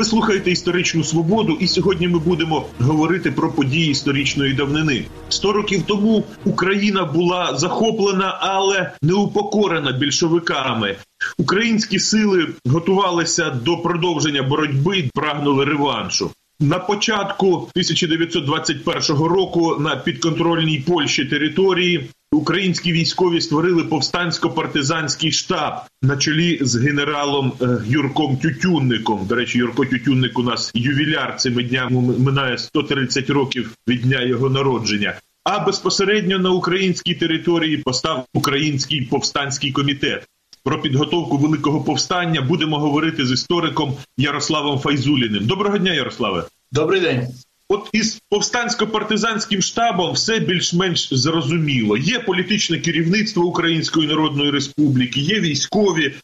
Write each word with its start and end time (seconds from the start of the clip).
Ви 0.00 0.04
слухаєте 0.04 0.50
історичну 0.50 1.04
свободу, 1.04 1.56
і 1.60 1.66
сьогодні 1.68 2.08
ми 2.08 2.18
будемо 2.18 2.66
говорити 2.78 3.30
про 3.30 3.52
події 3.52 3.90
історичної 3.90 4.54
давнини. 4.54 5.04
Сто 5.28 5.52
років 5.52 5.82
тому 5.86 6.24
Україна 6.44 7.04
була 7.04 7.58
захоплена, 7.58 8.38
але 8.40 8.92
не 9.02 9.14
упокорена 9.14 9.92
більшовиками. 9.92 10.96
Українські 11.38 11.98
сили 11.98 12.48
готувалися 12.66 13.50
до 13.50 13.76
продовження 13.76 14.42
боротьби, 14.42 15.10
прагнули 15.14 15.64
реваншу. 15.64 16.30
На 16.60 16.78
початку 16.78 17.46
1921 17.46 19.16
року 19.22 19.76
на 19.80 19.96
підконтрольній 19.96 20.78
Польщі 20.78 21.24
території 21.24 22.10
українські 22.32 22.92
військові 22.92 23.40
створили 23.40 23.82
повстансько-партизанський 23.82 25.32
штаб 25.32 25.74
на 26.02 26.16
чолі 26.16 26.58
з 26.60 26.76
генералом 26.76 27.52
е, 27.62 27.78
Юрком 27.86 28.36
Тютюнником. 28.36 29.26
До 29.26 29.34
речі, 29.34 29.58
Юрко 29.58 29.84
Тютюнник 29.84 30.38
у 30.38 30.42
нас 30.42 30.70
ювіляр 30.74 31.36
цими 31.36 31.62
днями 31.62 32.18
минає 32.18 32.58
130 32.58 33.30
років 33.30 33.70
від 33.88 34.00
дня 34.00 34.22
його 34.22 34.50
народження. 34.50 35.14
А 35.44 35.58
безпосередньо 35.58 36.38
на 36.38 36.50
українській 36.50 37.14
території 37.14 37.76
постав 37.76 38.26
український 38.34 39.02
повстанський 39.02 39.72
комітет. 39.72 40.26
Про 40.64 40.80
підготовку 40.80 41.38
великого 41.38 41.80
повстання 41.80 42.40
будемо 42.40 42.78
говорити 42.78 43.26
з 43.26 43.32
істориком 43.32 43.96
Ярославом 44.16 44.78
Файзуліним. 44.78 45.46
Доброго 45.46 45.78
дня, 45.78 45.92
Ярославе. 45.92 46.44
Добрий 46.72 47.00
день. 47.00 47.28
От 47.72 47.88
із 47.92 48.22
повстансько-партизанським 48.30 49.62
штабом 49.62 50.12
все 50.12 50.38
більш-менш 50.38 51.14
зрозуміло. 51.14 51.96
Є 51.96 52.18
політичне 52.18 52.78
керівництво 52.78 53.44
Української 53.44 54.08
Народної 54.08 54.50
Республіки, 54.50 55.20
є 55.20 55.40
військові. 55.40 56.14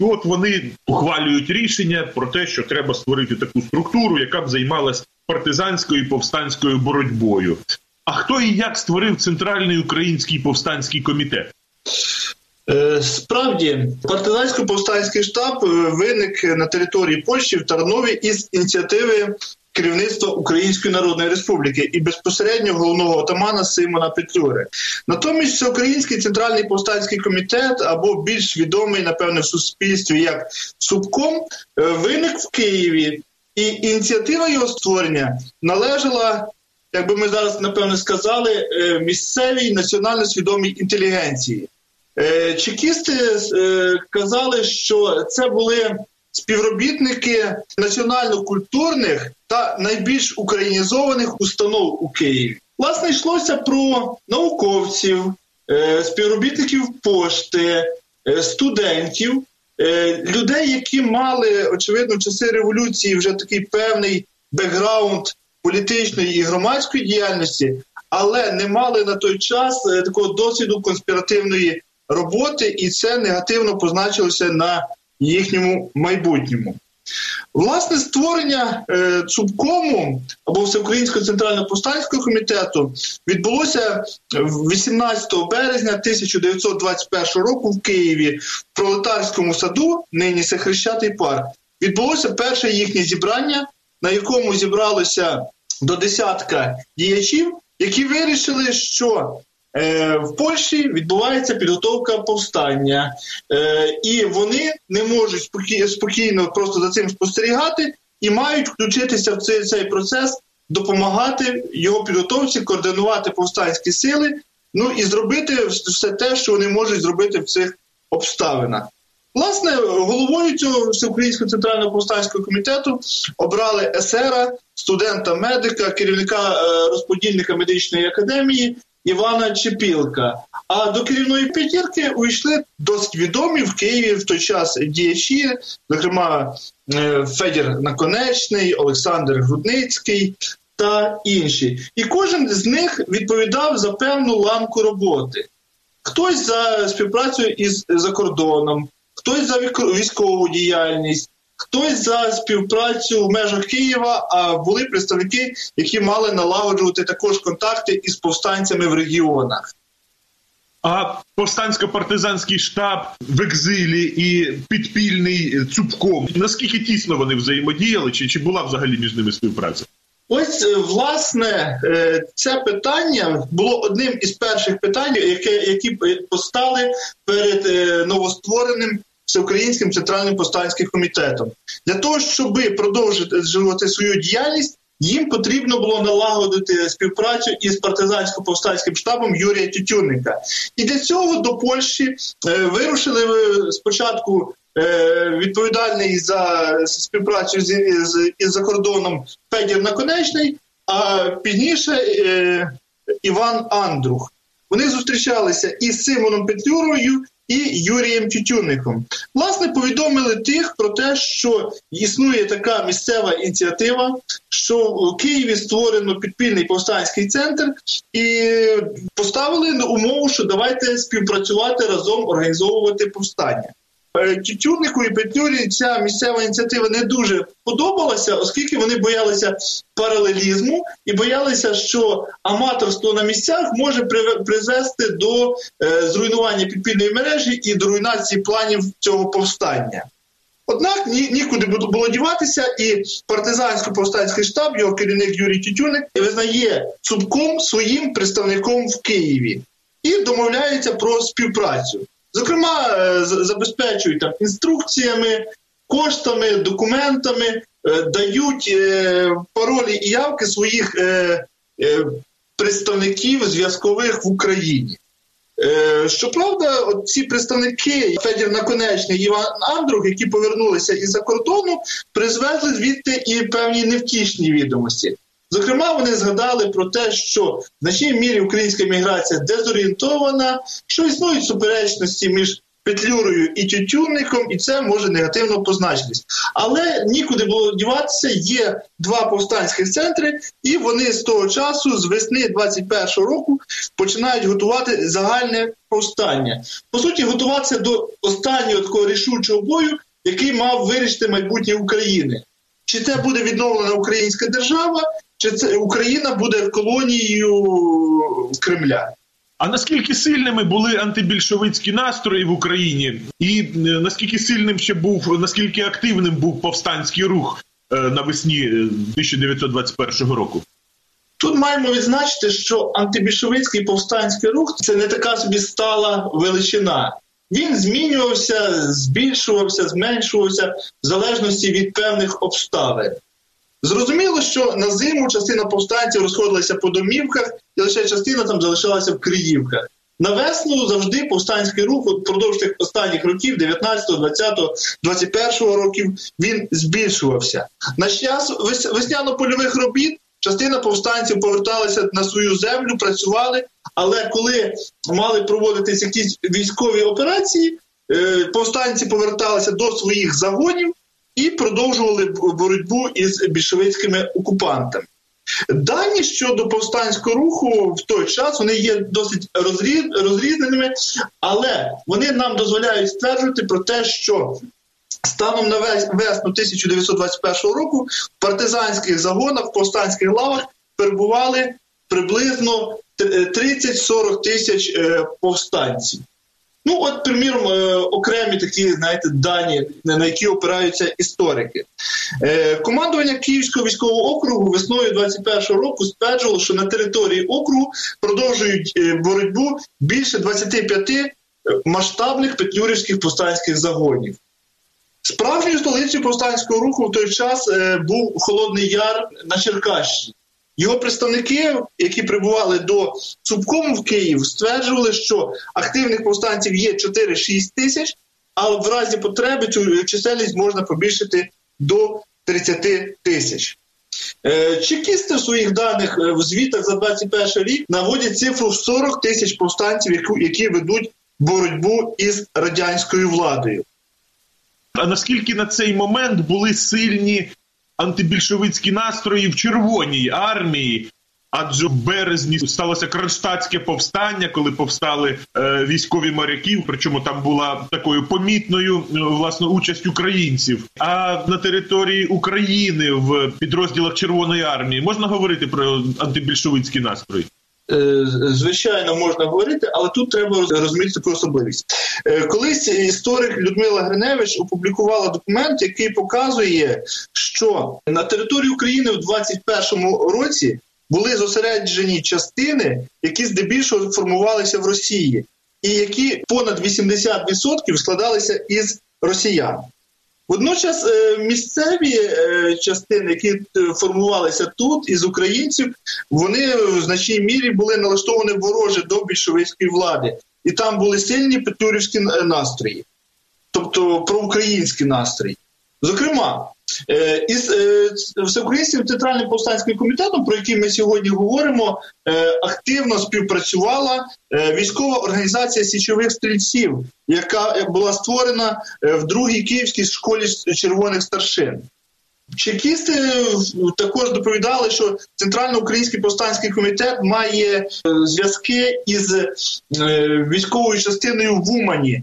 І 0.00 0.04
От 0.04 0.24
вони 0.24 0.70
ухвалюють 0.86 1.50
рішення 1.50 2.02
про 2.14 2.26
те, 2.26 2.46
що 2.46 2.62
треба 2.62 2.94
створити 2.94 3.36
таку 3.36 3.60
структуру, 3.60 4.18
яка 4.18 4.40
б 4.40 4.48
займалась 4.48 5.04
партизанською 5.26 6.02
і 6.02 6.08
повстанською 6.08 6.78
боротьбою. 6.78 7.56
А 8.04 8.12
хто 8.12 8.40
і 8.40 8.56
як 8.56 8.78
створив 8.78 9.16
центральний 9.16 9.78
український 9.78 10.38
повстанський 10.38 11.00
комітет? 11.00 11.52
Е, 12.70 13.02
справді, 13.02 13.88
партизансько-повстанський 14.02 15.22
штаб 15.22 15.64
е, 15.64 15.66
виник 15.90 16.44
на 16.44 16.66
території 16.66 17.16
Польщі 17.16 17.56
в 17.56 17.66
Тарнові 17.66 18.12
із 18.12 18.48
ініціативи 18.52 19.34
керівництва 19.74 20.28
Української 20.28 20.94
Народної 20.94 21.28
Республіки 21.28 21.90
і 21.92 22.00
безпосередньо 22.00 22.74
головного 22.74 23.18
отамана 23.18 23.64
Симона 23.64 24.10
Петлюри. 24.10 24.66
Натомість 25.08 25.62
Український 25.62 26.18
центральний 26.18 26.64
повстанський 26.64 27.18
комітет, 27.18 27.82
або 27.82 28.22
більш 28.22 28.56
відомий, 28.56 29.02
напевне, 29.02 29.40
в 29.40 29.44
суспільстві 29.44 30.22
як 30.22 30.46
Субком, 30.78 31.34
е, 31.34 31.82
виник 31.82 32.38
в 32.38 32.50
Києві, 32.50 33.22
і 33.54 33.66
ініціатива 33.66 34.48
його 34.48 34.68
створення 34.68 35.38
належала. 35.62 36.48
Як 36.92 37.08
би 37.08 37.16
ми 37.16 37.28
зараз 37.28 37.60
напевно 37.60 37.96
сказали, 37.96 38.68
місцевій 39.00 39.72
національно 39.72 40.26
свідомій 40.26 40.74
інтелігенції. 40.76 41.68
Е, 42.18 42.54
чекісти 42.54 43.12
е, 43.56 43.94
казали, 44.10 44.64
що 44.64 45.24
це 45.28 45.48
були 45.48 45.96
співробітники 46.34 47.56
національно-культурних 47.78 49.30
та 49.46 49.76
найбільш 49.80 50.38
українізованих 50.38 51.40
установ 51.40 52.04
у 52.04 52.08
Києві. 52.08 52.58
Власне, 52.78 53.10
йшлося 53.10 53.56
про 53.56 54.16
науковців, 54.28 55.34
е, 55.70 56.04
співробітників 56.04 56.82
пошти, 57.02 57.84
студентів, 58.42 59.42
людей, 60.26 60.70
які 60.70 61.02
мали 61.02 61.68
очевидно 61.68 62.16
в 62.16 62.18
часи 62.18 62.46
революції 62.46 63.16
вже 63.16 63.32
такий 63.32 63.60
певний 63.60 64.24
бекграунд 64.52 65.26
політичної 65.62 66.36
і 66.36 66.42
громадської 66.42 67.04
діяльності, 67.04 67.82
але 68.10 68.52
не 68.52 68.68
мали 68.68 69.04
на 69.04 69.16
той 69.16 69.38
час 69.38 69.82
такого 69.82 70.28
досвіду 70.32 70.82
конспіративної 70.82 71.82
роботи, 72.08 72.74
і 72.78 72.90
це 72.90 73.18
негативно 73.18 73.78
позначилося 73.78 74.44
на 74.44 74.88
їхньому 75.20 75.90
майбутньому. 75.94 76.74
Власне 77.54 77.98
створення 77.98 78.84
е, 78.90 79.22
Цубкому 79.28 80.22
або 80.44 80.64
Всеукраїнського 80.64 81.24
центрального 81.24 81.66
повстанського 81.66 82.22
комітету 82.22 82.94
відбулося 83.28 84.04
18 84.34 85.30
березня 85.50 85.90
1921 85.90 87.42
року 87.42 87.70
в 87.70 87.80
Києві 87.80 88.38
в 88.38 88.64
пролетарському 88.72 89.54
саду, 89.54 90.04
нині 90.12 90.42
це 90.42 90.58
Хрещатий 90.58 91.10
парк. 91.10 91.46
Відбулося 91.82 92.30
перше 92.30 92.70
їхнє 92.70 93.02
зібрання, 93.02 93.68
на 94.02 94.10
якому 94.10 94.54
зібралося 94.54 95.46
до 95.82 95.96
десятка 95.96 96.76
діячів, 96.96 97.54
які 97.78 98.04
вирішили, 98.04 98.72
що 98.72 99.40
в 99.74 100.34
Польщі 100.38 100.88
відбувається 100.88 101.54
підготовка 101.54 102.18
повстання, 102.18 103.14
е, 103.52 103.88
і 104.02 104.24
вони 104.24 104.74
не 104.88 105.04
можуть 105.04 105.50
спокійно 105.88 106.52
просто 106.52 106.80
за 106.80 106.90
цим 106.90 107.08
спостерігати 107.08 107.94
і 108.20 108.30
мають 108.30 108.68
включитися 108.68 109.34
в 109.34 109.42
цей 109.42 109.64
цей 109.64 109.84
процес, 109.84 110.38
допомагати 110.68 111.64
його 111.74 112.04
підготовці, 112.04 112.60
координувати 112.60 113.30
повстанські 113.30 113.92
сили, 113.92 114.40
ну 114.74 114.90
і 114.96 115.02
зробити 115.02 115.66
все 115.66 116.12
те, 116.12 116.36
що 116.36 116.52
вони 116.52 116.68
можуть 116.68 117.02
зробити 117.02 117.38
в 117.38 117.44
цих 117.44 117.78
обставинах. 118.10 118.84
Власне, 119.34 119.72
головою 119.74 120.58
цього 120.58 120.90
всеукраїнського 120.90 121.50
центрального 121.50 121.92
повстанського 121.92 122.44
комітету 122.44 123.00
обрали 123.36 123.92
есера, 123.94 124.52
студента 124.74 125.34
медика, 125.34 125.90
керівника 125.90 126.52
е, 126.52 126.88
розподільника 126.88 127.56
медичної 127.56 128.06
академії 128.06 128.76
Івана 129.04 129.50
Чепілка. 129.50 130.38
А 130.68 130.90
до 130.90 131.04
керівної 131.04 131.46
п'ятірки 131.46 132.08
увійшли 132.10 132.64
досить 132.78 133.16
відомі 133.16 133.62
в 133.62 133.74
Києві 133.74 134.14
в 134.14 134.24
той 134.24 134.38
час 134.38 134.78
діячі, 134.82 135.50
зокрема 135.88 136.56
е, 136.94 137.26
Федір 137.26 137.80
Наконечний, 137.80 138.74
Олександр 138.74 139.40
Грудницький 139.40 140.34
та 140.76 141.18
інші. 141.24 141.88
І 141.96 142.04
кожен 142.04 142.48
з 142.48 142.66
них 142.66 143.00
відповідав 143.08 143.78
за 143.78 143.92
певну 143.92 144.36
ланку 144.36 144.82
роботи. 144.82 145.44
Хтось 146.02 146.46
за 146.46 146.88
співпрацю 146.88 147.42
із 147.42 147.84
за 147.88 148.10
кордоном, 148.10 148.88
хтось 149.14 149.46
за 149.46 149.58
військову 149.58 150.48
діяльність, 150.48 151.30
хтось 151.64 152.04
за 152.04 152.32
співпрацю 152.32 153.26
в 153.26 153.30
межах 153.30 153.66
Києва. 153.66 154.28
А 154.30 154.56
були 154.56 154.84
представники, 154.84 155.54
які 155.76 156.00
мали 156.00 156.32
налагоджувати 156.32 157.04
також 157.04 157.38
контакти 157.38 158.00
із 158.04 158.16
повстанцями 158.16 158.86
в 158.86 158.94
регіонах. 158.94 159.74
А 160.82 161.14
повстансько-партизанський 161.36 162.58
штаб 162.58 162.98
в 163.20 163.42
екзилі 163.42 164.02
і 164.02 164.52
підпільний 164.68 165.64
цупком. 165.64 166.28
Наскільки 166.34 166.78
тісно 166.78 167.16
вони 167.16 167.34
взаємодіяли, 167.34 168.12
чи 168.12 168.28
чи 168.28 168.38
була 168.38 168.62
взагалі 168.62 168.98
між 168.98 169.16
ними 169.16 169.32
співпраця? 169.32 169.84
Ось 170.28 170.64
е, 170.64 170.74
власне 170.74 171.80
е, 171.84 172.24
це 172.34 172.62
питання 172.66 173.48
було 173.50 173.80
одним 173.80 174.18
із 174.20 174.32
перших 174.32 174.78
питань, 174.78 175.16
які 175.16 175.50
які 175.50 175.98
постали 176.30 176.92
перед 177.24 177.66
е, 177.66 178.06
новоствореним 178.06 178.98
всеукраїнським 179.34 179.92
центральним 179.92 180.36
повстанським 180.36 180.86
комітетом. 180.86 181.52
Для 181.86 181.94
того, 181.94 182.20
щоб 182.20 182.76
продовжити 182.76 183.42
свою 183.88 184.14
діяльність, 184.14 184.78
їм 185.00 185.28
потрібно 185.28 185.78
було 185.80 186.02
налагодити 186.02 186.90
співпрацю 186.90 187.50
із 187.60 187.80
партизансько-повстанським 187.80 188.94
штабом 188.94 189.36
Юрія 189.36 189.68
Тютюнника. 189.68 190.40
І 190.76 190.84
для 190.84 190.98
цього 190.98 191.40
до 191.40 191.56
Польщі 191.56 192.16
е, 192.48 192.56
вирушили 192.56 193.22
е, 193.22 193.72
спочатку. 193.72 194.54
Е, 194.78 195.30
відповідальний 195.30 196.18
за 196.18 196.78
співпрацю 196.86 197.60
з, 197.60 197.70
із 198.38 198.52
за 198.52 198.62
кордоном 198.62 199.24
Федір 199.50 199.82
Наконечний, 199.82 200.58
а 200.86 201.28
пізніше 201.30 201.92
е, 201.92 202.72
Іван 203.22 203.66
Андрух. 203.70 204.32
Вони 204.70 204.88
зустрічалися 204.88 205.68
із 205.68 206.04
Симоном 206.04 206.46
Петлюрою 206.46 207.24
і 207.48 207.82
Юрієм 207.82 208.28
Тютюнником. 208.28 209.04
Власне, 209.34 209.68
повідомили 209.68 210.36
тих 210.36 210.74
про 210.78 210.88
те, 210.88 211.16
що 211.16 211.72
існує 211.90 212.44
така 212.44 212.84
місцева 212.84 213.32
ініціатива, 213.32 214.16
що 214.48 214.78
в 214.78 215.16
Києві 215.16 215.56
створено 215.56 216.20
підпільний 216.20 216.64
повстанський 216.64 217.28
центр, 217.28 217.72
і 218.12 218.48
поставили 219.14 219.72
на 219.72 219.84
умову, 219.84 220.28
що 220.28 220.44
давайте 220.44 220.98
співпрацювати 220.98 221.86
разом, 221.86 222.28
організовувати 222.28 223.06
повстання. 223.06 223.68
Е, 224.18 224.36
Тютюрнику 224.36 225.04
і 225.04 225.10
Петлюрі 225.10 225.68
ця 225.68 225.98
місцева 225.98 226.42
ініціатива 226.42 226.88
не 226.88 227.04
дуже 227.04 227.46
подобалася, 227.64 228.34
оскільки 228.34 228.78
вони 228.78 228.96
боялися 228.96 229.56
паралелізму 229.94 230.84
і 231.04 231.12
боялися, 231.12 231.74
що 231.74 232.28
аматорство 232.42 233.12
на 233.12 233.22
місцях 233.22 233.70
може 233.74 234.04
призвести 234.46 235.08
до 235.08 235.56
е, 235.82 236.08
зруйнування 236.08 236.66
підпільної 236.66 237.12
мережі 237.12 237.60
і 237.62 237.74
до 237.74 237.86
руйнації 237.86 238.42
планів 238.42 238.80
цього 238.98 239.30
повстання. 239.30 240.04
Однак 240.66 241.06
ні, 241.06 241.28
нікуди 241.32 241.66
було 241.66 242.08
діватися, 242.08 242.76
і 242.78 243.02
партизансько-повстанський 243.28 244.44
штаб, 244.44 244.78
його 244.78 244.94
керівник 244.94 245.36
Юрій 245.36 245.60
Тютюник, 245.60 246.04
визнає 246.14 246.86
Цубком 247.00 247.60
своїм 247.60 248.12
представником 248.12 248.88
в 248.88 249.02
Києві 249.02 249.60
і 250.02 250.18
домовляється 250.18 250.92
про 250.92 251.20
співпрацю. 251.20 252.00
Зокрема, 252.34 252.96
е, 252.98 253.24
забезпечують 253.24 254.20
там 254.20 254.32
інструкціями, 254.40 255.46
коштами, 255.86 256.56
документами, 256.56 257.46
е, 257.46 258.02
дають 258.02 258.68
е, 258.68 259.30
паролі 259.52 260.00
і 260.02 260.08
явки 260.08 260.46
своїх 260.46 260.94
представників 262.56 263.44
зв'язкових 263.44 264.24
в 264.24 264.28
Україні. 264.28 264.98
Щоправда, 266.06 266.94
ці 267.04 267.22
представники 267.22 268.16
Федір 268.20 268.50
Наконечний 268.50 269.18
і 269.18 269.22
Іван 269.22 269.46
Андрух, 269.60 270.06
які 270.06 270.26
повернулися 270.26 270.92
із-за 270.92 271.20
кордону, 271.20 271.80
призвезли 272.12 272.74
звідти 272.74 273.22
і 273.26 273.42
певні 273.42 273.84
невтішні 273.84 274.52
відомості. 274.52 275.16
Зокрема, 275.54 275.92
вони 275.92 276.14
згадали 276.14 276.66
про 276.66 276.84
те, 276.84 277.12
що 277.12 277.44
в 277.44 277.64
значній 277.82 278.12
мірі 278.12 278.40
українська 278.40 278.84
міграція 278.84 279.40
дезорієнтована, 279.40 280.60
що 280.86 281.04
існують 281.04 281.44
суперечності 281.44 282.28
між 282.28 282.62
Петлюрою 282.84 283.52
і 283.56 283.64
Тютюнником, 283.64 284.50
і 284.50 284.56
це 284.56 284.82
може 284.82 285.08
негативно 285.08 285.62
позначитись. 285.62 286.24
Але 286.54 287.04
нікуди 287.08 287.44
було 287.44 287.74
діватися, 287.74 288.28
є 288.28 288.80
два 288.98 289.26
повстанських 289.26 289.90
центри, 289.90 290.40
і 290.62 290.76
вони 290.76 291.12
з 291.12 291.22
того 291.22 291.48
часу, 291.48 291.98
з 291.98 292.06
весни 292.06 292.48
21-го 292.48 293.26
року, 293.26 293.60
починають 293.96 294.44
готувати 294.44 295.08
загальне 295.08 295.72
повстання. 295.88 296.64
По 296.90 296.98
суті, 296.98 297.22
готуватися 297.22 297.78
до 297.78 298.10
останнього 298.20 298.80
такого 298.80 299.08
рішучого 299.08 299.62
бою, 299.62 299.98
який 300.24 300.52
мав 300.52 300.86
вирішити 300.86 301.28
майбутнє 301.28 301.74
України. 301.74 302.42
Чи 302.84 303.00
це 303.00 303.16
буде 303.16 303.42
відновлена 303.42 303.92
українська 303.92 304.46
держава, 304.46 305.02
чи 305.36 305.50
це 305.50 305.76
Україна 305.76 306.34
буде 306.34 306.68
колонією 306.68 307.64
Кремля? 308.60 309.14
А 309.58 309.68
наскільки 309.68 310.14
сильними 310.14 310.64
були 310.64 310.96
антибільшовицькі 310.96 311.92
настрої 311.92 312.44
в 312.44 312.50
Україні, 312.50 313.20
і 313.38 313.60
е, 313.60 313.78
наскільки 313.78 314.38
сильним 314.38 314.78
ще 314.78 314.94
був, 314.94 315.40
наскільки 315.40 315.82
активним 315.82 316.36
був 316.36 316.60
повстанський 316.60 317.24
рух 317.24 317.64
е, 317.92 317.96
навесні 317.96 318.68
1921 318.68 320.32
е, 320.32 320.34
року? 320.34 320.62
Тут 321.36 321.56
маємо 321.56 321.92
відзначити, 321.92 322.50
що 322.50 322.92
антибільшовицький 322.94 323.84
повстанський 323.84 324.50
рух 324.50 324.76
це 324.76 324.96
не 324.96 325.08
така 325.08 325.36
собі 325.36 325.58
стала 325.58 326.30
величина. 326.34 327.16
Він 327.52 327.76
змінювався, 327.76 328.92
збільшувався, 328.92 329.88
зменшувався 329.88 330.66
в 331.02 331.06
залежності 331.06 331.72
від 331.72 331.92
певних 331.92 332.42
обставин. 332.42 333.12
Зрозуміло, 333.84 334.42
що 334.42 334.74
на 334.76 334.90
зиму 334.90 335.28
частина 335.28 335.64
повстанців 335.64 336.22
розходилася 336.22 336.74
по 336.74 336.90
домівках, 336.90 337.50
і 337.76 337.80
лише 337.80 338.04
частина 338.04 338.44
там 338.44 338.60
залишалася 338.60 339.12
в 339.12 339.20
Криївках. 339.20 339.88
На 340.18 340.30
весну 340.30 340.86
завжди 340.86 341.24
повстанський 341.24 341.84
рух 341.84 342.06
впродовж 342.06 342.58
тих 342.58 342.74
останніх 342.78 343.24
років, 343.24 343.58
19, 343.58 344.18
20, 344.18 344.58
21 345.02 345.74
років, 345.74 346.12
він 346.40 346.68
збільшувався. 346.70 347.66
На 347.96 348.08
час 348.08 348.52
весняно-польових 348.92 349.76
робіт 349.76 350.18
частина 350.40 350.78
повстанців 350.78 351.40
поверталася 351.40 352.08
на 352.12 352.24
свою 352.24 352.56
землю, 352.56 352.96
працювали, 352.98 353.64
але 353.94 354.28
коли 354.32 354.74
мали 355.12 355.42
проводитись 355.42 356.02
якісь 356.02 356.38
військові 356.44 357.02
операції, 357.02 357.78
е, 358.12 358.44
повстанці 358.44 359.06
поверталися 359.06 359.70
до 359.70 359.96
своїх 359.96 360.34
загонів 360.34 360.94
і 361.36 361.50
продовжували 361.50 362.24
боротьбу 362.58 363.08
із 363.08 363.48
більшовицькими 363.48 364.30
окупантами. 364.34 365.04
Дані 365.68 366.22
щодо 366.24 366.68
повстанського 366.68 367.36
руху 367.36 367.94
в 367.98 368.02
той 368.02 368.26
час 368.26 368.58
вони 368.58 368.74
є 368.74 368.96
досить 368.96 369.48
розрізненими, 370.14 370.94
але 371.40 371.92
вони 372.06 372.32
нам 372.32 372.56
дозволяють 372.56 373.10
стверджувати 373.10 373.62
про 373.62 373.78
те, 373.78 374.04
що 374.04 374.60
станом 375.26 375.68
на 375.68 375.78
весну 376.12 376.50
1921 376.50 377.72
року 377.72 378.08
в 378.10 378.40
партизанських 378.40 379.18
загонах, 379.18 379.66
в 379.66 379.72
повстанських 379.72 380.32
лавах 380.32 380.64
перебували 380.96 381.74
приблизно 382.08 382.98
30-40 383.18 384.42
тисяч 384.42 384.90
е, 384.90 385.26
повстанців. 385.40 386.20
Ну, 386.86 386.98
от, 387.00 387.24
приміром, 387.24 387.66
е, 387.66 387.94
окремі 387.94 388.56
такі, 388.56 388.92
знаєте, 388.92 389.28
дані, 389.28 389.88
на 390.04 390.26
які 390.26 390.46
опираються 390.46 391.14
історики. 391.18 391.84
Е, 392.42 392.76
командування 392.76 393.34
Київського 393.34 393.86
військового 393.86 394.36
округу 394.36 394.70
весною 394.70 395.12
21-го 395.12 395.80
року 395.80 396.04
стверджувало, 396.04 396.58
що 396.58 396.74
на 396.74 396.86
території 396.86 397.46
округу 397.46 397.92
продовжують 398.20 398.92
е, 398.96 399.14
боротьбу 399.14 399.78
більше 400.00 400.38
25 400.38 401.10
масштабних 401.84 402.56
петлюрівських 402.56 403.20
повстанських 403.20 403.76
загонів. 403.76 404.36
Справжньою 405.22 405.78
столицею 405.78 406.24
повстанського 406.24 406.80
руху 406.80 407.08
в 407.08 407.12
той 407.12 407.30
час 407.30 407.68
був 408.00 408.34
Холодний 408.40 408.88
Яр 408.88 409.28
на 409.44 409.58
Черкащині. 409.58 410.34
Його 410.76 410.98
представники, 410.98 411.76
які 411.98 412.22
прибували 412.22 412.78
до 412.78 413.12
Цубкому 413.42 413.94
в 413.94 414.04
Київ, 414.04 414.46
стверджували, 414.46 415.12
що 415.12 415.52
активних 415.74 416.24
повстанців 416.24 416.74
є 416.74 416.92
4-6 416.92 417.70
тисяч, 417.74 418.14
а 418.54 418.70
в 418.70 418.88
разі 418.88 419.16
потреби 419.16 419.66
цю 419.66 420.04
чисельність 420.04 420.56
можна 420.56 420.82
побільшити 420.82 421.48
до 421.78 422.20
30 422.44 423.16
тисяч. 423.22 423.78
Е, 424.46 424.76
чекісти 424.76 425.34
в 425.34 425.40
своїх 425.40 425.72
даних 425.72 426.18
е, 426.18 426.32
в 426.32 426.42
звітах 426.42 426.84
за 426.84 426.96
21 426.96 427.64
рік 427.64 427.84
наводять 427.88 428.38
цифру 428.38 428.72
40 428.72 429.20
тисяч 429.20 429.52
повстанців, 429.52 430.22
які 430.40 430.68
ведуть 430.68 431.10
боротьбу 431.38 432.14
із 432.18 432.46
радянською 432.54 433.30
владою. 433.30 433.84
А 434.92 435.06
наскільки 435.06 435.54
на 435.54 435.66
цей 435.66 435.94
момент 435.94 436.46
були 436.46 436.74
сильні 436.74 437.50
антибільшовицькі 437.96 438.92
настрої 438.92 439.48
в 439.48 439.56
Червоній 439.56 440.30
армії. 440.30 441.10
Адже 441.56 441.86
в 441.86 441.92
березні 441.92 442.58
сталося 442.58 443.06
кронштадтське 443.06 443.78
повстання, 443.78 444.48
коли 444.48 444.72
повстали 444.72 445.38
е, 445.56 445.84
військові 445.84 446.30
моряки. 446.30 446.84
Причому 446.86 447.20
там 447.20 447.42
була 447.42 447.86
такою 447.90 448.26
помітною 448.26 448.98
е, 448.98 449.18
власне 449.18 449.66
участь 449.66 450.06
українців. 450.06 450.84
А 450.98 451.44
на 451.48 451.58
території 451.58 452.26
України 452.26 453.12
в 453.12 453.52
підрозділах 453.58 454.14
Червоної 454.14 454.62
армії 454.62 455.02
можна 455.02 455.26
говорити 455.26 455.66
про 455.66 456.02
антибільшовицькі 456.18 457.00
настрої. 457.00 457.44
Е, 457.92 458.26
звичайно, 458.54 459.16
можна 459.16 459.44
говорити, 459.44 459.90
але 459.92 460.08
тут 460.14 460.30
треба 460.30 460.66
розуміти 460.70 461.10
таку 461.10 461.30
особливість. 461.30 461.86
Е, 462.26 462.40
колись 462.40 462.88
історик 462.88 463.58
Людмила 463.58 464.02
Гриневич 464.02 464.60
опублікувала 464.60 465.28
документ, 465.28 465.82
який 465.82 466.10
показує, 466.10 467.02
що 467.32 467.98
на 468.08 468.24
території 468.24 468.70
України 468.70 469.10
в 469.10 469.16
21-му 469.16 470.28
році 470.28 470.78
були 471.10 471.36
зосереджені 471.36 472.22
частини, 472.22 473.08
які 473.22 473.46
здебільшого 473.46 474.12
формувалися 474.12 474.78
в 474.78 474.86
Росії, 474.86 475.44
і 475.82 475.90
які 475.90 476.44
понад 476.48 476.86
80% 476.86 477.96
складалися 477.96 478.54
із 478.68 479.00
росіян. 479.22 479.78
Водночас 480.48 481.06
е, 481.06 481.38
місцеві 481.38 482.14
е, 482.16 482.76
частини, 482.76 483.30
які 483.30 483.48
е, 483.48 483.60
формувалися 483.94 484.72
тут 484.76 485.08
із 485.08 485.24
українців, 485.24 485.94
вони 486.30 486.76
в 486.76 487.02
значній 487.02 487.40
мірі 487.40 487.70
були 487.70 487.96
налаштовані 487.96 488.52
вороже 488.52 489.02
до 489.02 489.24
більшовицької 489.24 489.90
влади, 489.90 490.38
і 490.64 490.72
там 490.72 490.98
були 490.98 491.18
сильні 491.18 491.60
петлюрівські 491.60 492.20
настрої, 492.44 493.04
тобто 493.70 494.24
проукраїнські 494.24 495.04
настрої. 495.04 495.56
Зокрема, 496.04 496.74
Е, 497.10 497.46
із 497.48 497.70
е, 497.70 498.10
всеукраїнським 498.36 499.06
центральним 499.06 499.48
повстанським 499.48 499.96
комітетом, 499.96 500.44
про 500.44 500.56
який 500.56 500.76
ми 500.76 500.90
сьогодні 500.90 501.28
говоримо, 501.28 502.00
е, 502.28 502.58
активно 502.62 503.18
співпрацювала 503.18 504.26
військова 504.52 505.18
організація 505.18 505.84
січових 505.84 506.32
стрільців, 506.32 506.98
яка 507.28 507.86
була 507.88 508.12
створена 508.12 508.82
в 509.02 509.24
другій 509.24 509.62
київській 509.62 510.04
школі 510.04 510.46
червоних 510.74 511.22
старшин. 511.22 511.82
Чекісти 512.56 513.12
також 513.96 514.32
доповідали, 514.32 514.90
що 514.90 515.18
центрально-український 515.34 516.20
повстанський 516.20 516.70
комітет 516.70 517.18
має 517.22 517.88
зв'язки 518.24 519.02
із 519.06 519.34
військовою 520.48 521.00
частиною 521.00 521.56
в 521.56 521.70
Умані, 521.70 522.22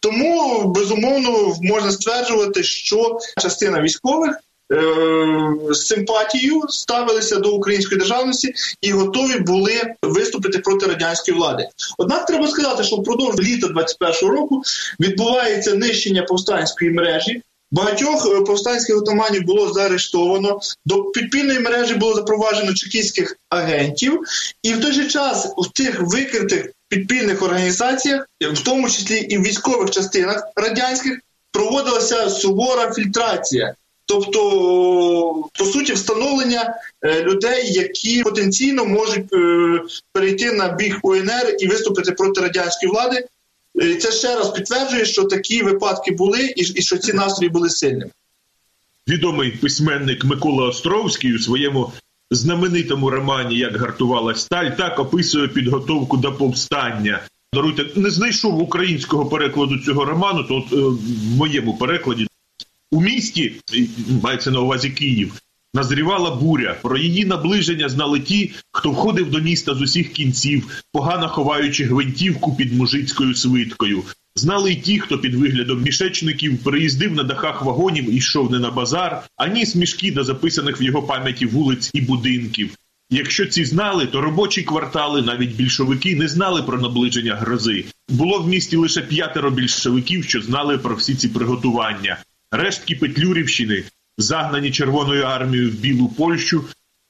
тому 0.00 0.62
безумовно 0.64 1.56
можна 1.62 1.90
стверджувати, 1.92 2.62
що 2.62 3.18
частина 3.38 3.82
військових. 3.82 4.36
Е, 4.72 5.74
з 5.74 5.86
симпатією 5.86 6.62
ставилися 6.68 7.36
до 7.36 7.54
української 7.54 7.98
державності 7.98 8.54
і 8.80 8.90
готові 8.90 9.38
були 9.38 9.82
виступити 10.02 10.58
проти 10.58 10.86
радянської 10.86 11.36
влади. 11.36 11.68
Однак 11.98 12.26
треба 12.26 12.48
сказати, 12.48 12.84
що 12.84 12.96
впродовж 12.96 13.40
літа 13.40 13.66
21-го 13.66 14.28
року 14.28 14.62
відбувається 15.00 15.74
нищення 15.74 16.22
повстанської 16.22 16.90
мережі. 16.90 17.42
Багатьох 17.70 18.26
е, 18.26 18.40
повстанських 18.40 18.96
отаманів 18.96 19.42
було 19.42 19.72
заарештовано. 19.72 20.60
До 20.84 21.04
підпільної 21.04 21.58
мережі 21.58 21.94
було 21.94 22.14
запроваджено 22.14 22.74
чекістських 22.74 23.36
агентів, 23.50 24.20
і 24.62 24.74
в 24.74 24.80
той 24.80 24.92
же 24.92 25.08
час 25.08 25.54
в 25.56 25.72
тих 25.72 26.00
викритих 26.00 26.72
підпільних 26.92 27.42
організаціях, 27.42 28.26
в 28.40 28.62
тому 28.64 28.90
числі 28.90 29.16
і 29.16 29.38
в 29.38 29.42
військових 29.42 29.90
частинах 29.90 30.42
радянських, 30.56 31.20
проводилася 31.52 32.30
сувора 32.30 32.92
фільтрація. 32.92 33.74
Тобто, 34.06 34.40
по 35.58 35.64
суті, 35.64 35.92
встановлення 35.92 36.74
е, 37.02 37.22
людей, 37.22 37.72
які 37.72 38.22
потенційно 38.22 38.84
можуть 38.84 39.32
е, 39.32 39.80
перейти 40.12 40.52
на 40.52 40.68
біг 40.68 40.98
УНР 41.02 41.56
і 41.58 41.66
виступити 41.66 42.12
проти 42.12 42.40
радянської 42.40 42.92
влади. 42.92 43.26
Це 44.00 44.12
ще 44.12 44.36
раз 44.36 44.50
підтверджує, 44.50 45.04
що 45.04 45.24
такі 45.24 45.62
випадки 45.62 46.10
були, 46.10 46.54
і 46.56 46.82
що 46.82 46.98
ці 46.98 47.12
настрої 47.12 47.50
були 47.50 47.70
сильними. 47.70 48.10
Відомий 49.08 49.50
письменник 49.50 50.24
Микола 50.24 50.68
Островський 50.68 51.34
у 51.34 51.38
своєму 51.38 51.92
знаменитому 52.34 53.10
романі 53.10 53.58
Як 53.58 53.76
гартувала 53.76 54.34
сталь 54.34 54.70
так 54.70 54.98
описує 54.98 55.48
підготовку 55.48 56.16
до 56.16 56.32
повстання. 56.32 57.20
Даруйте, 57.54 58.00
не 58.00 58.10
знайшов 58.10 58.62
українського 58.62 59.26
перекладу 59.26 59.78
цього 59.78 60.04
роману. 60.04 60.44
То 60.44 60.56
от 60.56 60.72
в 60.72 61.36
моєму 61.36 61.76
перекладі 61.76 62.26
у 62.90 63.00
місті 63.00 63.52
мається 64.22 64.50
на 64.50 64.60
увазі 64.60 64.90
Київ. 64.90 65.32
Назрівала 65.74 66.30
буря. 66.30 66.76
Про 66.82 66.98
її 66.98 67.24
наближення 67.24 67.88
знали 67.88 68.20
ті, 68.20 68.52
хто 68.72 68.90
входив 68.90 69.30
до 69.30 69.38
міста 69.38 69.74
з 69.74 69.82
усіх 69.82 70.12
кінців, 70.12 70.82
погано 70.92 71.28
ховаючи 71.28 71.84
гвинтівку 71.84 72.56
під 72.56 72.72
мужицькою 72.72 73.34
свиткою. 73.34 74.02
Знали 74.36 74.72
й 74.72 74.76
ті, 74.76 75.00
хто 75.00 75.18
під 75.18 75.34
виглядом 75.34 75.82
мішечників 75.82 76.58
приїздив 76.58 77.12
на 77.12 77.22
дахах 77.22 77.62
вагонів 77.62 78.10
і 78.10 78.16
йшов 78.16 78.50
не 78.50 78.58
на 78.58 78.70
базар, 78.70 79.22
а 79.36 79.48
ніс 79.48 79.74
мішки 79.74 80.12
до 80.12 80.24
записаних 80.24 80.80
в 80.80 80.82
його 80.82 81.02
пам'яті 81.02 81.46
вулиць 81.46 81.90
і 81.94 82.00
будинків. 82.00 82.76
Якщо 83.10 83.46
ці 83.46 83.64
знали, 83.64 84.06
то 84.06 84.20
робочі 84.20 84.62
квартали, 84.62 85.22
навіть 85.22 85.56
більшовики, 85.56 86.16
не 86.16 86.28
знали 86.28 86.62
про 86.62 86.80
наближення 86.80 87.36
грози. 87.36 87.84
Було 88.08 88.38
в 88.38 88.48
місті 88.48 88.76
лише 88.76 89.00
п'ятеро 89.00 89.50
більшовиків, 89.50 90.24
що 90.24 90.42
знали 90.42 90.78
про 90.78 90.96
всі 90.96 91.14
ці 91.14 91.28
приготування. 91.28 92.18
Рештки 92.50 92.94
Петлюрівщини, 92.94 93.84
загнані 94.18 94.70
Червоною 94.70 95.22
армією 95.22 95.70
в 95.70 95.74
Білу 95.74 96.08
Польщу, 96.08 96.64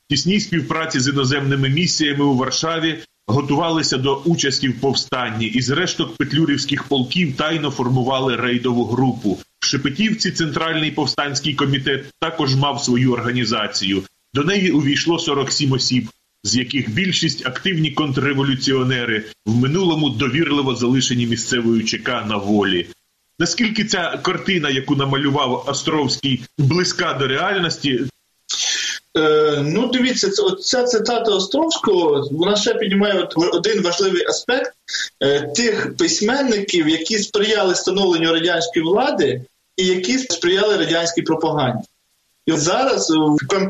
тісній 0.09 0.41
співпраці 0.41 1.00
з 1.00 1.09
іноземними 1.09 1.69
місіями 1.69 2.25
у 2.25 2.37
Варшаві 2.37 2.99
готувалися 3.26 3.99
до 3.99 4.17
участі 4.17 4.69
в 4.69 4.81
повстанні 4.81 5.47
і 5.47 5.62
з 5.62 5.71
решток 5.71 6.17
петлюрівських 6.17 6.85
полків 6.85 7.37
тайно 7.37 7.71
формували 7.71 8.37
рейдову 8.37 8.85
групу. 8.85 9.38
В 9.61 9.67
Шепетівці 9.67 10.31
центральний 10.31 10.91
повстанський 10.91 11.55
комітет 11.55 12.05
також 12.21 12.57
мав 12.57 12.83
свою 12.83 13.12
організацію. 13.12 14.02
До 14.35 14.45
неї 14.45 14.71
увійшло 14.71 15.19
47 15.19 15.73
осіб, 15.73 16.09
з 16.45 16.57
яких 16.57 16.91
більшість 16.91 17.47
активні 17.47 17.91
контрреволюціонери 17.91 19.25
в 19.47 19.57
минулому 19.57 20.11
довірливо 20.11 20.75
залишені 20.75 21.26
місцевою 21.26 21.85
ЧК 21.85 22.09
на 22.29 22.37
волі. 22.37 22.87
Наскільки 23.38 23.85
ця 23.85 24.21
картина, 24.23 24.71
яку 24.71 24.97
намалював 24.97 25.64
Островський, 25.67 26.45
близька 26.59 27.14
до 27.14 27.26
реальності? 27.26 28.00
Е, 29.19 29.62
ну, 29.62 29.87
дивіться, 29.87 30.31
ця 30.61 30.85
цитата 30.85 31.33
Островського 31.33 32.28
вона 32.31 32.57
ще 32.57 32.75
піднімає 32.75 33.28
один 33.52 33.83
важливий 33.83 34.26
аспект 34.26 34.73
е, 35.23 35.40
тих 35.40 35.97
письменників, 35.97 36.88
які 36.88 37.19
сприяли 37.19 37.75
становленню 37.75 38.33
радянської 38.33 38.85
влади 38.85 39.45
і 39.76 39.87
які 39.87 40.19
сприяли 40.19 40.76
радянській 40.76 41.23
пропаганді. 41.23 41.85
І 42.47 42.52
от 42.52 42.61
зараз 42.61 43.12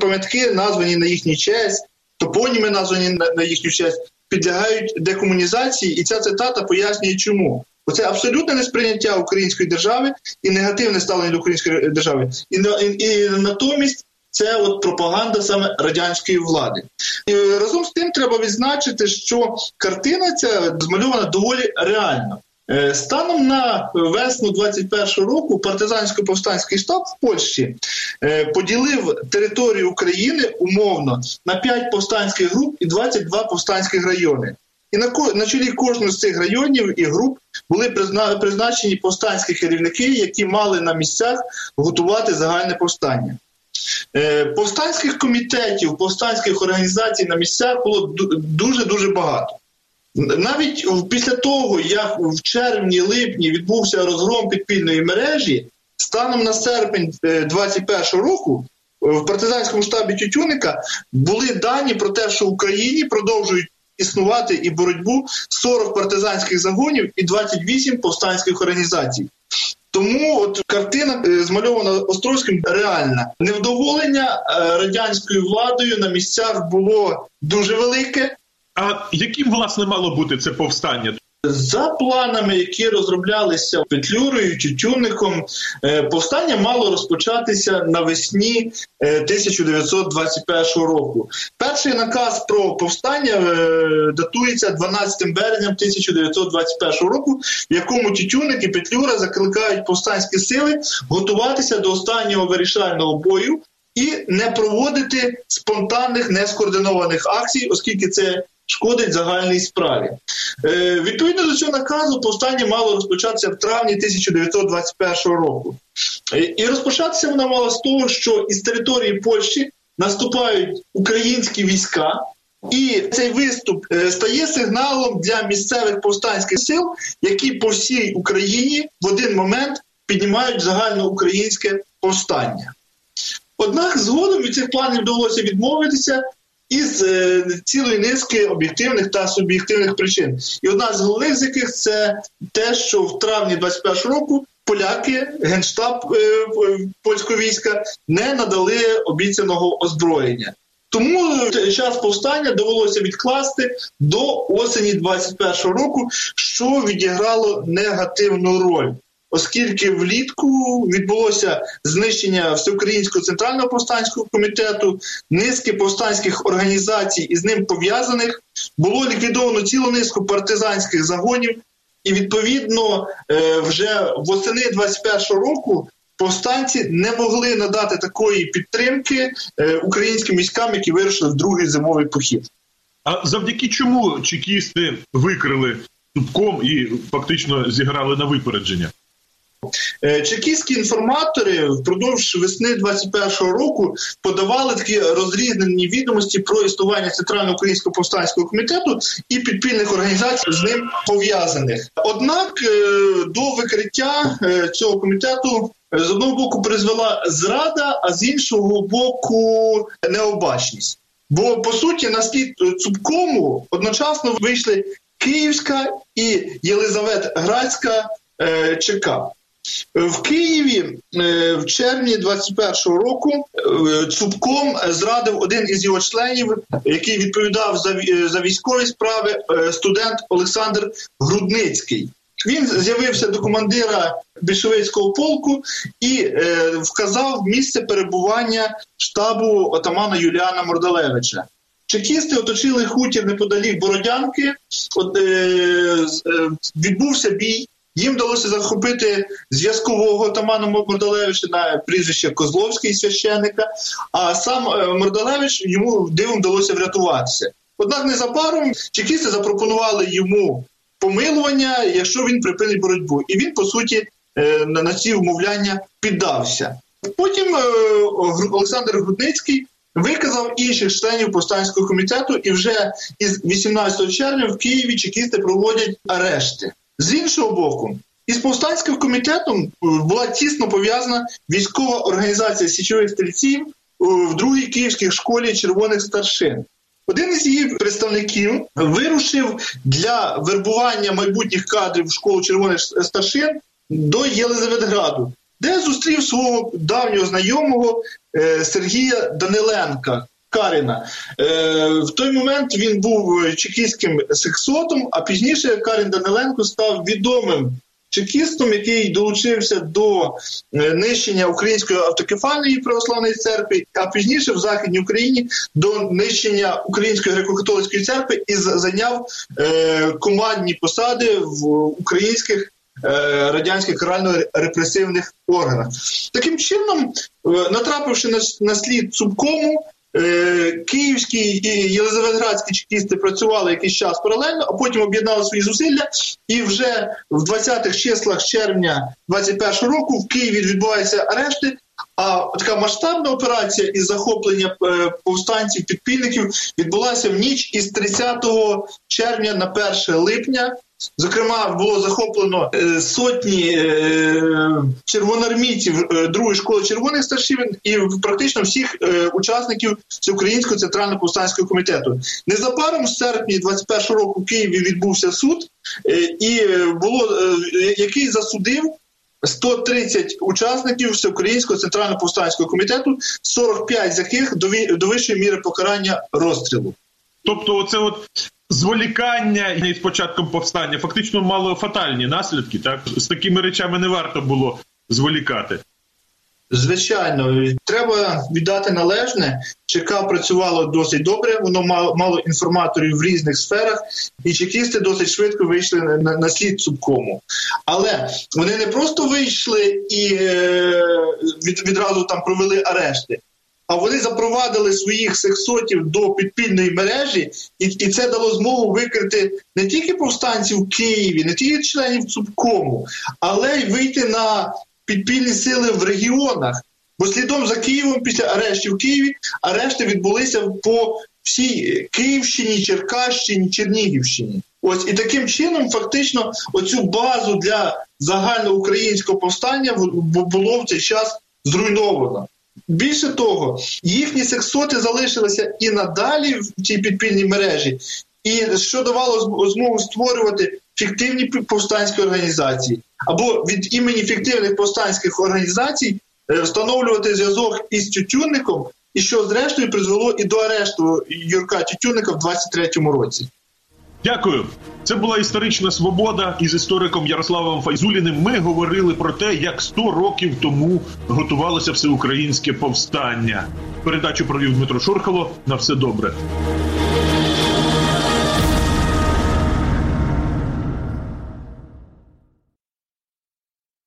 пам'ятки, 0.00 0.50
названі 0.50 0.96
на 0.96 1.06
їхню 1.06 1.36
честь, 1.36 1.86
топоніми 2.18 2.70
названі 2.70 3.18
на 3.36 3.42
їхню 3.42 3.70
честь, 3.70 4.12
підлягають 4.28 4.94
декомунізації, 4.96 5.96
і 5.96 6.04
ця 6.04 6.20
цитата 6.20 6.62
пояснює, 6.62 7.16
чому. 7.16 7.64
Оце 7.86 8.04
абсолютне 8.04 8.54
несприйняття 8.54 9.16
української 9.16 9.68
держави 9.68 10.12
і 10.42 10.50
негативне 10.50 11.00
ставлення 11.00 11.30
до 11.30 11.38
української 11.38 11.88
держави, 11.88 12.30
і 12.50 12.56
і, 12.56 13.04
і 13.04 13.28
натомість 13.28 14.06
це 14.32 14.56
от 14.56 14.80
пропаганда 14.80 15.42
саме 15.42 15.76
радянської 15.78 16.38
влади. 16.38 16.82
І 17.26 17.34
Разом 17.34 17.84
з 17.84 17.90
тим 17.90 18.10
треба 18.10 18.38
відзначити, 18.38 19.06
що 19.06 19.56
картина 19.76 20.32
ця 20.32 20.76
змальована 20.80 21.24
доволі 21.24 21.72
реально. 21.76 22.38
Е, 22.70 22.94
станом 22.94 23.48
на 23.48 23.90
весну 23.94 24.50
21-го 24.50 25.26
року 25.26 25.58
партизансько-повстанський 25.58 26.78
штаб 26.78 27.02
в 27.02 27.26
Польщі 27.26 27.76
е, 28.24 28.44
поділив 28.44 29.14
територію 29.30 29.90
України 29.90 30.44
умовно 30.58 31.20
на 31.46 31.56
5 31.56 31.90
повстанських 31.90 32.54
груп 32.54 32.76
і 32.80 32.86
22 32.86 33.44
повстанських 33.44 34.06
райони. 34.06 34.56
І 34.92 34.96
на 34.96 35.12
на 35.34 35.46
чолі 35.46 35.72
кожного 35.72 36.12
з 36.12 36.18
цих 36.18 36.38
районів 36.38 37.00
і 37.00 37.04
груп 37.04 37.38
були 37.70 37.90
призначені 38.40 38.96
повстанські 38.96 39.54
керівники, 39.54 40.08
які 40.12 40.44
мали 40.44 40.80
на 40.80 40.94
місцях 40.94 41.40
готувати 41.76 42.34
загальне 42.34 42.74
повстання. 42.74 43.36
Е, 44.16 44.44
повстанських 44.44 45.18
комітетів, 45.18 45.96
повстанських 45.96 46.62
організацій 46.62 47.24
на 47.24 47.36
місцях 47.36 47.84
було 47.84 48.14
дуже 48.36 48.84
дуже 48.84 49.08
багато. 49.08 49.56
Навіть 50.14 50.86
після 51.10 51.36
того, 51.36 51.80
як 51.80 52.16
в 52.18 52.42
червні-липні 52.42 53.50
відбувся 53.50 54.04
розгром 54.04 54.48
підпільної 54.48 55.02
мережі, 55.02 55.66
станом 55.96 56.44
на 56.44 56.52
серпень 56.52 57.12
2021 57.22 58.20
е, 58.20 58.22
року 58.22 58.66
в 59.00 59.26
партизанському 59.26 59.82
штабі 59.82 60.14
Тютюника 60.14 60.82
були 61.12 61.54
дані 61.54 61.94
про 61.94 62.08
те, 62.08 62.30
що 62.30 62.46
в 62.46 62.48
Україні 62.48 63.04
продовжують 63.04 63.68
існувати 63.98 64.54
і 64.54 64.70
боротьбу 64.70 65.26
40 65.48 65.94
партизанських 65.94 66.58
загонів 66.60 67.10
і 67.16 67.22
28 67.22 67.98
повстанських 67.98 68.62
організацій. 68.62 69.28
Тому 69.92 70.40
от 70.40 70.62
картина 70.66 71.22
е, 71.26 71.42
змальована 71.42 71.90
Островським 71.90 72.62
реальна 72.64 73.32
невдоволення 73.40 74.24
е, 74.24 74.78
радянською 74.78 75.42
владою 75.42 75.98
на 75.98 76.08
місцях 76.08 76.70
було 76.70 77.26
дуже 77.42 77.74
велике. 77.74 78.36
А 78.74 79.08
яким 79.12 79.50
власне 79.50 79.86
мало 79.86 80.16
бути 80.16 80.36
це 80.36 80.50
повстання? 80.50 81.14
За 81.48 81.88
планами, 81.88 82.56
які 82.56 82.88
розроблялися 82.88 83.82
Петлюрою, 83.90 84.58
Тютюнником, 84.58 85.44
е, 85.84 86.02
повстання 86.02 86.56
мало 86.56 86.90
розпочатися 86.90 87.84
навесні 87.84 88.72
1921 89.00 90.64
е, 90.82 90.86
року. 90.86 91.30
Перший 91.58 91.94
наказ 91.94 92.46
про 92.48 92.76
повстання 92.76 93.32
е, 93.32 94.12
датується 94.12 94.70
12 94.70 95.34
березням 95.34 95.72
1921 95.72 97.08
року, 97.08 97.40
в 97.70 97.74
якому 97.74 98.10
Тютюнник 98.10 98.64
і 98.64 98.68
Петлюра 98.68 99.18
закликають 99.18 99.86
повстанські 99.86 100.38
сили 100.38 100.80
готуватися 101.08 101.78
до 101.78 101.92
останнього 101.92 102.46
вирішального 102.46 103.18
бою. 103.18 103.60
І 103.94 104.12
не 104.28 104.50
проводити 104.50 105.42
спонтанних 105.48 106.30
нескоординованих 106.30 107.26
акцій, 107.26 107.66
оскільки 107.70 108.08
це 108.08 108.42
шкодить 108.72 109.12
загальній 109.12 109.60
справі. 109.60 110.10
Е, 110.64 111.00
Відповідно 111.00 111.42
до 111.42 111.56
цього 111.56 111.72
наказу, 111.72 112.20
повстання 112.20 112.66
мало 112.66 112.94
розпочатися 112.94 113.48
в 113.48 113.58
травні 113.58 113.92
1921 113.92 115.32
року. 115.38 115.76
Е, 116.34 116.54
і 116.56 116.66
розпочатися 116.66 117.28
воно 117.28 117.48
мало 117.48 117.70
з 117.70 117.80
того, 117.80 118.08
що 118.08 118.46
із 118.48 118.62
території 118.62 119.20
Польщі 119.20 119.70
наступають 119.98 120.82
українські 120.94 121.64
війська. 121.64 122.20
І 122.70 123.02
цей 123.12 123.30
виступ 123.32 123.86
е, 123.92 124.10
стає 124.10 124.46
сигналом 124.46 125.20
для 125.20 125.42
місцевих 125.42 126.00
повстанських 126.00 126.58
сил, 126.58 126.94
які 127.22 127.52
по 127.52 127.68
всій 127.68 128.12
Україні 128.12 128.88
в 129.00 129.06
один 129.06 129.36
момент 129.36 129.82
піднімають 130.06 130.60
загальноукраїнське 130.60 131.82
повстання. 132.00 132.74
Однак 133.58 133.98
згодом 133.98 134.42
від 134.42 134.54
цих 134.54 134.70
планів 134.70 135.02
вдалося 135.02 135.42
відмовитися 135.42 136.22
із 136.72 137.02
е, 137.02 137.44
цілої 137.64 137.98
низки 137.98 138.46
об'єктивних 138.46 139.10
та 139.10 139.28
суб'єктивних 139.28 139.96
причин. 139.96 140.38
І 140.62 140.68
одна 140.68 140.92
з 140.92 141.00
головних 141.00 141.36
з 141.36 141.42
яких 141.42 141.72
це 141.72 142.22
те, 142.52 142.74
що 142.74 143.02
в 143.02 143.18
травні 143.18 143.56
21 143.56 144.12
року 144.12 144.46
поляки, 144.64 145.28
генштаб 145.42 146.14
е, 146.14 146.46
польського 147.02 147.40
війська, 147.40 147.82
не 148.08 148.34
надали 148.34 148.78
обіцяного 149.06 149.82
озброєння. 149.82 150.54
Тому 150.88 151.50
час 151.50 151.96
повстання 151.96 152.52
довелося 152.52 153.00
відкласти 153.00 153.76
до 154.00 154.46
осені 154.48 154.94
21 154.94 155.72
року, 155.72 156.08
що 156.36 156.66
відіграло 156.66 157.64
негативну 157.66 158.62
роль 158.62 158.92
оскільки 159.32 159.90
влітку 159.90 160.80
відбулося 160.80 161.62
знищення 161.84 162.52
всеукраїнського 162.52 163.24
центрального 163.24 163.68
повстанського 163.68 164.26
комітету, 164.32 165.00
низки 165.30 165.72
повстанських 165.72 166.46
організацій 166.46 167.22
із 167.22 167.44
ним 167.44 167.66
пов'язаних, 167.66 168.42
було 168.78 169.04
ліквідовано 169.04 169.62
цілу 169.62 169.90
низку 169.90 170.26
партизанських 170.26 171.04
загонів, 171.04 171.58
і 172.04 172.12
відповідно 172.12 173.06
е, 173.30 173.60
вже 173.60 174.12
восени 174.16 174.62
21-го 174.62 175.40
року. 175.40 175.88
повстанці 176.16 176.84
не 176.84 177.12
могли 177.16 177.56
надати 177.56 177.96
такої 177.96 178.46
підтримки 178.46 179.32
е, 179.60 179.76
українським 179.76 180.36
військам, 180.36 180.74
які 180.74 180.92
вирушили 180.92 181.30
в 181.30 181.34
другий 181.34 181.66
зимовий 181.66 182.06
похід. 182.06 182.46
А 183.04 183.26
завдяки 183.26 183.68
чому 183.68 184.20
чекісти 184.20 184.98
викрили 185.12 185.76
Тупком 186.14 186.60
і 186.62 186.92
фактично 187.10 187.70
зіграли 187.70 188.16
на 188.16 188.24
випередження? 188.24 188.90
Е, 190.04 190.22
чекістські 190.22 190.74
інформатори 190.74 191.68
впродовж 191.68 192.36
весни 192.36 192.68
21-го 192.74 193.52
року 193.52 193.94
подавали 194.20 194.74
такі 194.74 195.00
розрізнені 195.00 195.88
відомості 195.88 196.38
про 196.38 196.62
існування 196.62 197.10
Центрального 197.10 197.54
українського 197.54 197.92
повстанського 197.92 198.46
комітету 198.46 198.98
і 199.28 199.38
підпільних 199.38 199.92
організацій 199.92 200.52
з 200.52 200.62
ним 200.62 200.90
пов'язаних. 201.06 201.88
Однак 201.96 202.52
е, 202.62 203.24
до 203.26 203.50
викриття 203.50 204.38
е, 204.42 204.68
цього 204.68 205.00
комітету 205.00 205.72
з 205.92 206.10
одного 206.10 206.36
боку 206.36 206.62
призвела 206.62 207.24
зрада, 207.26 208.00
а 208.02 208.12
з 208.12 208.22
іншого 208.22 208.82
боку 208.82 209.88
необачність. 210.10 210.98
Бо 211.30 211.62
по 211.62 211.72
суті 211.72 212.08
на 212.08 212.22
слід 212.22 212.54
Цупкому 212.78 213.66
одночасно 213.70 214.36
вийшли 214.40 214.84
Київська 215.18 215.86
і 216.14 216.22
Єлизавет 216.62 216.62
Єлизаветградська 216.62 218.08
ЧК. 218.80 219.32
В 219.94 220.22
Києві 220.22 220.98
е, 221.16 221.54
в 221.54 221.66
червні 221.66 222.16
21-го 222.16 222.98
року 222.98 223.46
е, 223.54 224.06
Цупком 224.06 224.76
зрадив 224.88 225.38
один 225.38 225.66
із 225.68 225.84
його 225.84 226.00
членів, 226.00 226.58
який 226.84 227.18
відповідав 227.18 227.76
за 228.26 228.40
військові 228.40 228.86
справи, 228.86 229.44
е, 229.50 229.72
студент 229.72 230.18
Олександр 230.28 230.90
Грудницький. 231.20 232.10
Він 232.46 232.66
з'явився 232.66 233.26
до 233.26 233.40
командира 233.40 234.14
більшовицького 234.42 235.12
полку 235.12 235.62
і 236.00 236.32
вказав 236.82 237.42
місце 237.46 237.80
перебування 237.80 238.78
штабу 238.96 239.70
отамана 239.72 240.16
Юліана 240.16 240.62
Мордалевича. 240.62 241.44
Чекісти 241.86 242.36
оточили 242.36 242.86
хутір 242.86 243.26
неподалік 243.26 243.80
Бородянки. 243.80 244.54
От, 244.96 245.16
е, 245.16 246.06
Відбувся 246.76 247.30
бій. 247.30 247.68
Їм 247.94 248.14
вдалося 248.14 248.48
захопити 248.48 249.28
зв'язкового 249.50 250.24
отамана 250.24 250.66
Мордалевича 250.66 251.46
на 251.50 251.82
прізвище 251.86 252.30
Козловський 252.30 252.94
священника, 252.94 253.68
а 254.12 254.34
сам 254.34 254.68
е, 254.68 254.86
Мордалевич 254.86 255.62
йому 255.66 256.08
дивом 256.10 256.38
вдалося 256.38 256.74
врятуватися. 256.74 257.50
Однак 257.78 258.04
незабаром 258.04 258.72
чекісти 258.92 259.30
запропонували 259.30 260.06
йому 260.08 260.64
помилування, 260.98 261.84
якщо 261.84 262.24
він 262.24 262.40
припинить 262.40 262.80
боротьбу. 262.80 263.22
І 263.28 263.38
він, 263.38 263.54
по 263.54 263.64
суті, 263.64 264.06
е, 264.38 264.66
на 264.66 264.94
ці 264.94 265.14
вмовляння 265.14 265.80
піддався. 266.00 266.80
Потім 267.16 267.56
е, 267.56 267.62
Олександр 268.50 268.92
Грудницький 268.92 269.66
виказав 269.94 270.52
інших 270.56 270.92
членів 270.92 271.32
повстанського 271.32 271.86
комітету, 271.86 272.36
і 272.36 272.52
вже 272.52 272.92
із 273.18 273.44
18 273.44 274.12
червня 274.12 274.46
в 274.46 274.58
Києві 274.58 274.96
чекісти 274.96 275.38
проводять 275.38 275.98
арешти. 276.06 276.72
З 276.98 277.14
іншого 277.14 277.52
боку, 277.52 277.98
із 278.26 278.38
повстанським 278.38 278.96
комітетом 278.96 279.62
е, 279.62 279.70
була 279.80 280.26
тісно 280.26 280.68
пов'язана 280.68 281.26
військова 281.50 281.98
організація 281.98 282.70
січових 282.70 283.10
стрільців 283.10 283.66
в 284.00 284.34
другій 284.34 284.66
київській 284.66 285.10
школі 285.10 285.54
червоних 285.54 286.02
старшин. 286.02 286.64
Один 287.06 287.32
із 287.32 287.46
її 287.46 287.66
представників 287.66 288.66
вирушив 288.76 289.76
для 289.84 290.36
вербування 290.36 291.12
майбутніх 291.12 291.64
кадрів 291.64 292.06
в 292.06 292.12
школу 292.12 292.42
червоних 292.42 292.80
старшин 292.80 293.60
до 293.90 294.26
Єлизаветграду, 294.26 295.32
де 295.60 295.80
зустрів 295.80 296.22
свого 296.22 296.70
давнього 296.74 297.26
знайомого 297.26 298.02
е, 298.36 298.64
Сергія 298.64 299.30
Даниленка, 299.30 300.26
Каріна. 300.52 301.06
Е, 301.40 301.88
В 301.88 302.10
той 302.10 302.32
момент 302.32 302.78
він 302.78 303.00
був 303.00 303.54
чекістським 303.56 304.20
сексотом, 304.30 305.08
а 305.12 305.20
пізніше 305.20 305.76
Карін 305.76 306.10
Даниленко 306.10 306.64
став 306.64 307.04
відомим 307.04 307.72
чекістом, 308.12 308.72
який 308.72 309.08
долучився 309.08 309.80
до 309.80 310.34
е, 310.72 310.94
нищення 310.94 311.46
Української 311.46 311.98
автокефальної 311.98 312.78
православної 312.78 313.34
церкви, 313.34 313.84
а 313.94 314.06
пізніше 314.06 314.52
в 314.52 314.58
Західній 314.58 315.00
Україні 315.00 315.48
до 315.74 316.08
нищення 316.10 316.82
Української 316.86 317.36
греко-католицької 317.36 318.04
церкви 318.04 318.42
і 318.46 318.54
зайняв 318.54 319.26
е, 319.58 320.12
командні 320.12 320.74
посади 320.74 321.38
в 321.38 321.66
українських. 322.00 322.72
Е, 323.04 323.52
радянських 323.52 324.02
карально-репресивних 324.02 325.32
органах 325.46 325.88
таким 326.32 326.58
чином, 326.58 327.12
е, 327.46 327.50
натрапивши 327.50 328.28
на 328.60 328.74
слід 328.74 329.14
Цубкому, 329.14 329.84
Е, 329.86 329.91
київські 330.86 331.38
і 331.38 331.92
Єлизаветградські 331.92 332.74
чекісти 332.74 333.16
працювали 333.16 333.70
якийсь 333.70 333.92
час 333.92 334.20
паралельно, 334.20 334.66
а 334.68 334.72
потім 334.72 335.02
об'єднали 335.02 335.44
свої 335.44 335.62
зусилля. 335.62 336.08
І 336.48 336.62
вже 336.62 337.16
в 337.30 337.42
20-х 337.42 337.96
числах 337.96 338.44
червня 338.44 339.14
21 339.28 339.90
року 339.90 340.18
в 340.18 340.28
Києві 340.28 340.60
відбуваються 340.60 341.26
арешти. 341.28 341.76
А 342.16 342.46
така 342.58 342.76
масштабна 342.76 343.30
операція 343.30 343.88
із 343.88 344.06
захоплення 344.06 344.76
е, 344.84 345.10
повстанців 345.24 345.84
підпільників 345.84 346.50
відбулася 346.78 347.28
в 347.28 347.34
ніч 347.34 347.74
із 347.74 347.90
30 347.90 348.44
червня 349.08 349.54
на 349.54 349.66
1 350.08 350.20
липня 350.20 350.76
Зокрема, 351.18 351.68
було 351.68 352.00
захоплено 352.00 352.70
е, 352.74 353.00
сотні 353.00 353.76
е, 353.76 354.42
червоноармійців 355.04 356.06
е, 356.10 356.28
другої 356.28 356.56
школи 356.56 356.82
червоних 356.82 357.24
старшин 357.24 357.70
і 357.84 357.98
практично 358.22 358.62
всіх 358.62 358.96
учасників 359.32 359.98
Всеукраїнського 360.08 360.76
центрального 360.76 361.20
повстанського 361.20 361.68
комітету. 361.68 362.20
Незабаром 362.46 363.06
з 363.06 363.16
серпні 363.16 363.58
21 363.58 364.16
року 364.16 364.40
в 364.40 364.46
Києві 364.46 364.78
відбувся 364.78 365.32
суд, 365.32 365.66
і 366.40 366.60
було 367.00 367.38
який 367.96 368.30
засудив. 368.30 368.82
130 369.44 370.36
учасників 370.40 371.10
Всеукраїнського 371.12 371.80
центрального 371.80 372.18
повстанського 372.18 372.68
комітету, 372.68 373.18
45 373.42 374.14
з 374.14 374.18
яких 374.18 374.56
до 374.96 375.06
вищої 375.06 375.40
міри 375.40 375.56
покарання 375.56 376.22
розстрілу. 376.32 376.94
Тобто, 377.44 377.76
оце 377.76 377.98
от 377.98 378.28
зволікання 378.72 379.68
із 379.68 379.98
початком 379.98 380.50
повстання 380.50 380.98
фактично 380.98 381.42
мало 381.42 381.74
фатальні 381.74 382.26
наслідки. 382.26 382.78
Так 382.78 383.00
з 383.16 383.26
такими 383.26 383.60
речами 383.60 383.98
не 383.98 384.08
варто 384.08 384.40
було 384.40 384.78
зволікати. 385.08 385.78
Звичайно, 386.70 387.66
треба 387.84 388.44
віддати 388.54 388.90
належне. 388.90 389.62
ЧК 389.86 390.22
працювало 390.22 390.84
досить 390.84 391.22
добре. 391.22 391.58
Воно 391.62 391.82
мало 391.82 392.14
мало 392.16 392.38
інформаторів 392.38 393.16
в 393.16 393.22
різних 393.22 393.58
сферах, 393.58 394.02
і 394.44 394.52
чекісти 394.52 395.00
досить 395.00 395.28
швидко 395.28 395.64
вийшли 395.64 396.00
на, 396.00 396.16
на, 396.16 396.36
на 396.36 396.48
слід 396.48 396.80
Цубкому. 396.80 397.42
Але 397.86 398.28
вони 398.56 398.76
не 398.76 398.86
просто 398.86 399.26
вийшли 399.26 400.04
і 400.10 400.34
е, 400.34 401.04
від, 401.66 401.88
відразу 401.88 402.24
там 402.24 402.42
провели 402.42 402.82
арешти 402.86 403.38
а 403.92 403.94
вони 403.94 404.18
запровадили 404.18 404.92
своїх 404.92 405.36
сексотів 405.36 406.06
до 406.06 406.30
підпільної 406.30 406.90
мережі, 406.90 407.50
і 407.78 407.86
і 407.86 408.08
це 408.08 408.28
дало 408.28 408.54
змогу 408.54 408.92
викрити 408.92 409.58
не 409.76 409.86
тільки 409.86 410.14
повстанців 410.14 410.78
в 410.78 410.88
Києві, 410.88 411.44
не 411.44 411.54
тільки 411.54 411.82
членів 411.82 412.24
Цубкому, 412.24 413.06
але 413.40 413.76
й 413.76 413.84
вийти 413.84 414.24
на 414.24 414.74
підпільні 415.04 415.52
сили 415.52 415.90
в 415.90 416.02
регіонах. 416.02 416.82
Бо 417.18 417.26
слідом 417.26 417.66
за 417.66 417.76
Києвом 417.76 418.20
після 418.20 418.44
арештів 418.44 418.94
в 418.94 418.98
Києві 418.98 419.32
арешти 419.62 420.06
відбулися 420.06 420.60
по 420.82 421.20
всій 421.42 422.08
Київщині, 422.12 422.82
Черкащині, 422.82 423.70
Чернігівщині. 423.70 424.62
Ось 424.82 425.08
і 425.08 425.12
таким 425.12 425.48
чином, 425.48 425.90
фактично, 425.90 426.52
оцю 426.72 427.02
базу 427.02 427.54
для 427.54 428.04
загальноукраїнського 428.18 429.38
повстання 429.38 429.92
було 430.32 430.82
в 430.82 430.84
цей 430.88 431.00
час 431.00 431.38
зруйновано. 431.64 432.48
Більше 432.88 433.28
того, 433.28 433.78
їхні 434.02 434.44
сексоти 434.44 435.00
залишилися 435.00 435.74
і 435.80 435.90
надалі 435.90 436.54
в 436.54 436.82
цій 436.82 436.98
підпільній 436.98 437.44
мережі, 437.44 437.98
і 438.44 438.76
що 438.76 439.02
давало 439.02 439.70
змогу 439.70 439.98
створювати 439.98 440.78
фіктивні 440.94 441.44
повстанські 441.44 442.22
організації, 442.22 443.00
або 443.26 443.44
від 443.44 443.94
імені 443.94 444.22
фіктивних 444.22 444.76
повстанських 444.76 445.40
організацій 445.40 446.20
е, 446.50 446.62
встановлювати 446.62 447.34
зв'язок 447.34 447.86
із 447.90 448.08
Тютюнником, 448.08 448.86
і 449.14 449.20
що 449.20 449.46
зрештою 449.46 449.90
призвело 449.90 450.32
і 450.38 450.44
до 450.44 450.56
арешту 450.56 451.22
Юрка 451.28 451.82
Тютюнника 451.82 452.32
в 452.32 452.36
23-му 452.36 453.12
році. 453.12 453.48
Дякую. 454.24 454.64
Це 455.02 455.14
була 455.14 455.36
історична 455.36 455.90
свобода. 455.90 456.56
Із 456.60 456.74
істориком 456.74 457.26
Ярославом 457.26 457.82
Файзуліним 457.82 458.42
ми 458.42 458.58
говорили 458.58 459.14
про 459.14 459.32
те, 459.32 459.54
як 459.54 459.82
100 459.82 460.10
років 460.10 460.54
тому 460.60 461.00
готувалося 461.28 461.92
всеукраїнське 461.92 462.72
повстання. 462.72 463.66
Передачу 464.04 464.46
провів 464.46 464.76
Дмитро 464.76 465.00
Шурхало. 465.00 465.50
На 465.66 465.74
все 465.74 465.94
добре. 465.94 466.32